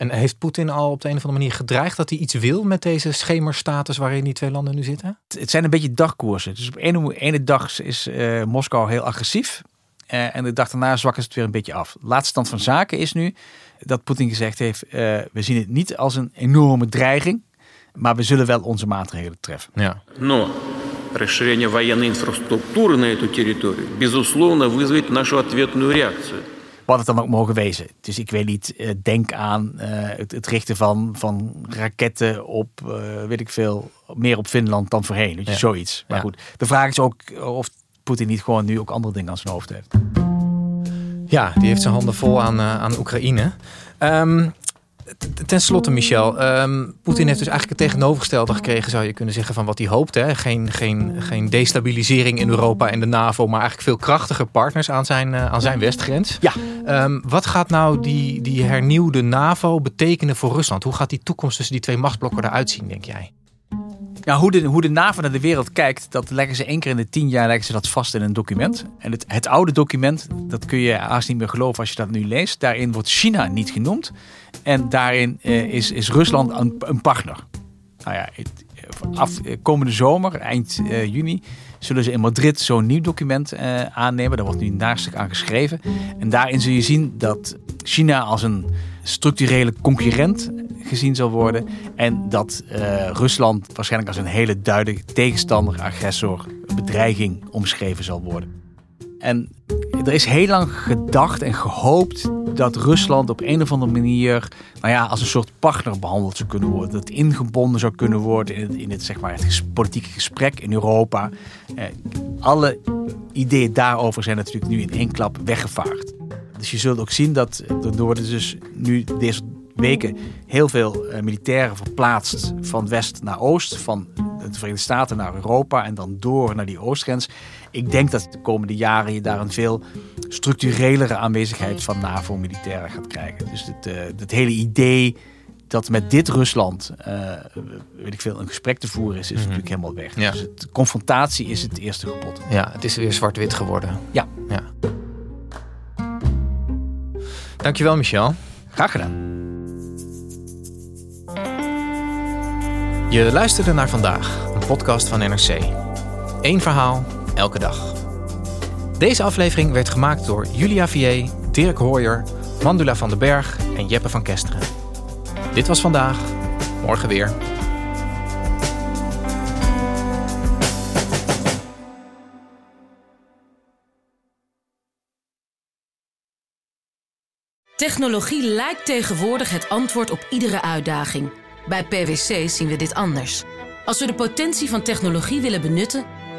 En 0.00 0.10
heeft 0.10 0.38
Poetin 0.38 0.70
al 0.70 0.90
op 0.90 1.00
de 1.00 1.08
een 1.08 1.16
of 1.16 1.24
andere 1.24 1.38
manier 1.42 1.56
gedreigd 1.56 1.96
dat 1.96 2.10
hij 2.10 2.18
iets 2.18 2.34
wil 2.34 2.62
met 2.62 2.82
deze 2.82 3.12
schemerstatus 3.12 3.96
waarin 3.96 4.24
die 4.24 4.32
twee 4.32 4.50
landen 4.50 4.74
nu 4.74 4.82
zitten? 4.82 5.18
Het- 5.28 5.40
Het 5.40 5.50
zijn 5.50 5.64
een 5.64 5.70
beetje 5.70 5.92
dagkoersen. 5.92 6.54
Dus 6.54 6.68
op 6.68 6.76
ene, 6.76 7.14
ene 7.14 7.44
dag 7.44 7.80
is 7.82 8.06
eh, 8.06 8.42
Moskou 8.44 8.90
heel 8.90 9.02
agressief. 9.02 9.62
eh, 10.06 10.36
en 10.36 10.44
de 10.44 10.52
dag 10.52 10.70
daarna 10.70 10.96
zwakken 10.96 11.22
ze 11.22 11.28
het 11.28 11.36
weer 11.36 11.46
een 11.46 11.50
beetje 11.50 11.74
af. 11.74 11.92
De 12.00 12.06
laatste 12.06 12.28
stand 12.28 12.48
van 12.48 12.58
zaken 12.60 12.98
is 12.98 13.12
nu 13.12 13.34
dat 13.80 14.04
Poetin 14.04 14.28
gezegd 14.28 14.58
heeft: 14.58 14.82
eh, 14.82 14.90
we 15.32 15.42
zien 15.42 15.56
het 15.56 15.68
niet 15.68 15.96
als 15.96 16.16
een 16.16 16.30
enorme 16.34 16.86
dreiging, 16.86 17.42
maar 17.94 18.16
we 18.16 18.22
zullen 18.22 18.46
wel 18.46 18.60
onze 18.60 18.86
maatregelen 18.86 19.38
treffen. 19.40 19.72
Ja. 19.74 20.02
Но 20.18 20.48
расширение 21.12 21.68
военной 21.68 22.06
инфраструктуры 22.08 22.96
на 22.96 23.04
эту 23.06 23.26
территорию, 23.28 23.86
безусловно, 23.98 24.68
вызовет 24.68 25.08
нашу 25.10 25.38
ответную 25.38 25.90
реакцию. 25.90 26.42
Wat 26.85 26.97
het 26.97 27.05
dan 27.07 27.19
ook 27.19 27.27
mogen 27.27 27.53
wezen. 27.53 27.87
Dus 28.01 28.19
ik 28.19 28.31
weet 28.31 28.45
niet, 28.45 28.75
eh, 28.75 28.89
denk 29.03 29.33
aan 29.33 29.79
eh, 29.79 29.89
het, 30.17 30.31
het 30.31 30.47
richten 30.47 30.75
van, 30.75 31.09
van 31.17 31.51
raketten 31.69 32.45
op, 32.45 32.69
eh, 32.85 33.25
weet 33.27 33.39
ik 33.39 33.49
veel, 33.49 33.91
meer 34.13 34.37
op 34.37 34.47
Finland 34.47 34.89
dan 34.89 35.03
voorheen. 35.03 35.35
Weet 35.35 35.45
je, 35.45 35.51
Ja. 35.51 35.57
zoiets. 35.57 36.05
Maar 36.07 36.17
Ja. 36.17 36.23
goed, 36.23 36.37
de 36.57 36.65
vraag 36.65 36.89
is 36.89 36.99
ook 36.99 37.15
of 37.43 37.69
Poetin 38.03 38.27
niet 38.27 38.43
gewoon 38.43 38.65
nu 38.65 38.79
ook 38.79 38.89
andere 38.89 39.13
dingen 39.13 39.29
aan 39.29 39.37
zijn 39.37 39.53
hoofd 39.53 39.69
heeft. 39.69 39.93
Ja, 41.25 41.53
die 41.59 41.67
heeft 41.67 41.81
zijn 41.81 41.93
handen 41.93 42.13
vol 42.13 42.41
aan, 42.41 42.61
aan 42.61 42.97
Oekraïne. 42.97 43.51
T- 43.97 44.60
ten 45.45 45.61
slotte, 45.61 45.91
Michel. 45.91 46.39
ehm, 46.39 46.85
Poetin 47.03 47.27
heeft 47.27 47.39
dus 47.39 47.47
eigenlijk 47.47 47.79
het 47.79 47.89
tegenovergestelde 47.89 48.53
gekregen, 48.53 48.91
zou 48.91 49.03
je 49.05 49.13
kunnen 49.13 49.33
zeggen, 49.33 49.53
van 49.53 49.65
wat 49.65 49.77
hij 49.77 49.87
hoopte. 49.87 50.19
Hè? 50.19 50.35
Geen, 50.35 50.71
geen, 50.71 51.21
geen 51.21 51.49
destabilisering 51.49 52.39
in 52.39 52.49
Europa 52.49 52.89
en 52.89 52.99
de 52.99 53.05
NAVO, 53.05 53.47
maar 53.47 53.59
eigenlijk 53.59 53.89
veel 53.89 53.97
krachtiger 53.97 54.45
partners 54.45 54.91
aan 54.91 55.05
zijn, 55.05 55.33
eh, 55.33 55.45
aan 55.45 55.61
zijn 55.61 55.79
westgrens. 55.79 56.37
Ja. 56.41 56.53
Ehm, 56.85 57.19
wat 57.23 57.45
gaat 57.45 57.69
nou 57.69 58.01
die, 58.01 58.41
die 58.41 58.63
hernieuwde 58.63 59.21
NAVO 59.21 59.81
betekenen 59.81 60.35
voor 60.35 60.53
Rusland? 60.53 60.83
Hoe 60.83 60.93
gaat 60.93 61.09
die 61.09 61.23
toekomst 61.23 61.55
tussen 61.55 61.73
die 61.73 61.83
twee 61.83 61.97
machtsblokken 61.97 62.43
eruit 62.43 62.69
zien, 62.69 62.87
denk 62.87 63.05
jij? 63.05 63.31
Ja, 64.23 64.37
hoe, 64.37 64.51
de, 64.51 64.61
hoe 64.61 64.81
de 64.81 64.89
NAVO 64.89 65.21
naar 65.21 65.31
de 65.31 65.39
wereld 65.39 65.71
kijkt, 65.71 66.07
dat 66.11 66.29
leggen 66.29 66.55
ze 66.55 66.65
één 66.65 66.79
keer 66.79 66.91
in 66.91 66.97
de 66.97 67.09
tien 67.09 67.29
jaar 67.29 67.47
leggen 67.47 67.65
ze 67.65 67.71
dat 67.71 67.87
vast 67.87 68.15
in 68.15 68.21
een 68.21 68.33
document. 68.33 68.85
En 68.99 69.11
het, 69.11 69.25
het 69.27 69.47
oude 69.47 69.71
document, 69.71 70.27
dat 70.47 70.65
kun 70.65 70.79
je 70.79 70.93
haast 70.93 71.27
niet 71.27 71.37
meer 71.37 71.49
geloven 71.49 71.79
als 71.79 71.89
je 71.89 71.95
dat 71.95 72.09
nu 72.11 72.25
leest. 72.27 72.59
Daarin 72.59 72.91
wordt 72.91 73.09
China 73.09 73.47
niet 73.47 73.69
genoemd. 73.71 74.11
En 74.63 74.89
daarin 74.89 75.39
eh, 75.41 75.63
is, 75.73 75.91
is 75.91 76.09
Rusland 76.11 76.51
een, 76.51 76.75
een 76.79 77.01
partner. 77.01 77.35
Nou 78.03 78.15
ja, 78.15 78.29
het- 78.33 78.65
af, 79.13 79.39
eh, 79.39 79.57
komende 79.61 79.91
zomer, 79.91 80.35
eind 80.35 80.81
eh, 80.89 81.13
juni, 81.13 81.41
zullen 81.79 82.03
ze 82.03 82.11
in 82.11 82.19
Madrid 82.19 82.59
zo'n 82.59 82.85
nieuw 82.85 83.01
document 83.01 83.51
eh, 83.51 83.85
aannemen. 83.85 84.37
Daar 84.37 84.45
wordt 84.45 84.61
nu 84.61 84.69
naarstuk 84.69 85.15
aan 85.15 85.29
geschreven. 85.29 85.81
En 86.19 86.29
daarin 86.29 86.61
zul 86.61 86.73
je 86.73 86.81
zien 86.81 87.13
dat 87.17 87.55
China 87.83 88.19
als 88.19 88.43
een 88.43 88.65
structurele 89.03 89.73
concurrent 89.81 90.51
gezien 90.83 91.15
zal 91.15 91.29
worden. 91.29 91.67
En 91.95 92.29
dat 92.29 92.63
Rusland 93.13 93.67
waarschijnlijk 93.73 94.15
als 94.15 94.25
een 94.25 94.31
hele 94.31 94.61
duidelijke 94.61 95.13
tegenstander, 95.13 95.81
agressor, 95.81 96.45
bedreiging 96.75 97.43
omschreven 97.49 98.03
zal 98.03 98.21
worden. 98.21 98.60
En 99.21 99.49
er 100.05 100.13
is 100.13 100.25
heel 100.25 100.47
lang 100.47 100.71
gedacht 100.71 101.41
en 101.41 101.53
gehoopt 101.53 102.29
dat 102.55 102.75
Rusland 102.75 103.29
op 103.29 103.41
een 103.41 103.61
of 103.61 103.71
andere 103.71 103.91
manier 103.91 104.47
nou 104.81 104.93
ja, 104.93 105.05
als 105.05 105.21
een 105.21 105.27
soort 105.27 105.51
partner 105.59 105.99
behandeld 105.99 106.37
zou 106.37 106.49
kunnen 106.49 106.69
worden. 106.69 106.91
Dat 106.91 107.09
ingebonden 107.09 107.79
zou 107.79 107.95
kunnen 107.95 108.19
worden 108.19 108.55
in 108.55 108.61
het, 108.61 108.75
in 108.75 108.91
het, 108.91 109.03
zeg 109.03 109.19
maar, 109.19 109.33
het 109.33 109.63
politieke 109.73 110.09
gesprek 110.09 110.59
in 110.59 110.73
Europa. 110.73 111.29
Eh, 111.75 111.85
alle 112.39 112.79
ideeën 113.31 113.73
daarover 113.73 114.23
zijn 114.23 114.37
natuurlijk 114.37 114.71
nu 114.71 114.81
in 114.81 114.91
één 114.91 115.11
klap 115.11 115.37
weggevaagd. 115.45 116.13
Dus 116.57 116.71
je 116.71 116.77
zult 116.77 116.99
ook 116.99 117.11
zien 117.11 117.33
dat 117.33 117.63
er 117.67 117.91
worden 117.97 118.29
dus 118.29 118.57
nu 118.73 119.03
deze 119.03 119.41
weken 119.75 120.17
heel 120.47 120.69
veel 120.69 121.05
eh, 121.05 121.21
militairen 121.21 121.75
verplaatst 121.75 122.53
van 122.61 122.87
west 122.87 123.23
naar 123.23 123.39
oost, 123.39 123.77
van 123.77 124.07
de 124.15 124.57
Verenigde 124.57 124.83
Staten 124.83 125.17
naar 125.17 125.35
Europa 125.35 125.85
en 125.85 125.95
dan 125.95 126.15
door 126.19 126.55
naar 126.55 126.65
die 126.65 126.79
oostgrens. 126.79 127.29
Ik 127.71 127.91
denk 127.91 128.11
dat 128.11 128.27
de 128.31 128.41
komende 128.41 128.75
jaren 128.75 129.13
je 129.13 129.21
daar 129.21 129.39
een 129.39 129.51
veel 129.51 129.83
structurelere 130.27 131.15
aanwezigheid 131.15 131.83
van 131.83 131.99
NAVO-militairen 131.99 132.89
gaat 132.89 133.07
krijgen. 133.07 133.45
Dus 133.45 133.65
het, 133.65 133.85
eh, 133.85 133.93
het 134.17 134.31
hele 134.31 134.49
idee 134.49 135.15
dat 135.67 135.89
met 135.89 136.11
dit 136.11 136.29
Rusland, 136.29 136.91
eh, 136.97 137.13
weet 137.95 138.13
ik 138.13 138.21
veel, 138.21 138.39
een 138.39 138.47
gesprek 138.47 138.77
te 138.77 138.87
voeren 138.87 139.19
is, 139.19 139.31
is 139.31 139.41
natuurlijk 139.41 139.67
helemaal 139.67 139.93
weg. 139.93 140.15
Ja. 140.15 140.31
Dus 140.31 140.39
het, 140.39 140.67
confrontatie 140.71 141.47
is 141.47 141.61
het 141.61 141.77
eerste 141.77 142.07
gebod. 142.07 142.41
Ja, 142.49 142.69
het 142.71 142.83
is 142.83 142.95
weer 142.95 143.13
zwart-wit 143.13 143.53
geworden. 143.53 143.99
Ja. 144.11 144.27
ja. 144.49 144.61
Dankjewel, 147.57 147.95
Michel. 147.95 148.35
Graag 148.69 148.91
gedaan. 148.91 149.39
Je 153.09 153.31
luisterde 153.31 153.73
naar 153.73 153.89
vandaag, 153.89 154.45
een 154.53 154.65
podcast 154.67 155.07
van 155.07 155.19
NRC. 155.19 155.59
Eén 156.41 156.61
verhaal, 156.61 157.05
elke 157.41 157.59
dag. 157.59 157.93
Deze 158.97 159.23
aflevering 159.23 159.71
werd 159.71 159.89
gemaakt 159.89 160.25
door 160.25 160.45
Julia 160.51 160.87
Vier, 160.87 161.29
Dirk 161.51 161.77
Hooyer, 161.77 162.23
Mandula 162.63 162.95
van 162.95 163.09
den 163.09 163.17
Berg 163.17 163.57
en 163.75 163.87
Jeppe 163.87 164.09
van 164.09 164.23
Kesteren. 164.23 164.59
Dit 165.53 165.67
was 165.67 165.81
vandaag, 165.81 166.17
morgen 166.85 167.07
weer. 167.07 167.33
Technologie 177.75 178.43
lijkt 178.43 178.85
tegenwoordig 178.85 179.49
het 179.49 179.69
antwoord 179.69 180.11
op 180.11 180.27
iedere 180.29 180.61
uitdaging. 180.61 181.31
Bij 181.67 181.83
PwC 181.83 182.49
zien 182.49 182.67
we 182.67 182.75
dit 182.75 182.93
anders. 182.93 183.43
Als 183.85 183.99
we 183.99 184.05
de 184.05 184.13
potentie 184.13 184.69
van 184.69 184.81
technologie 184.81 185.41
willen 185.41 185.61
benutten, 185.61 186.05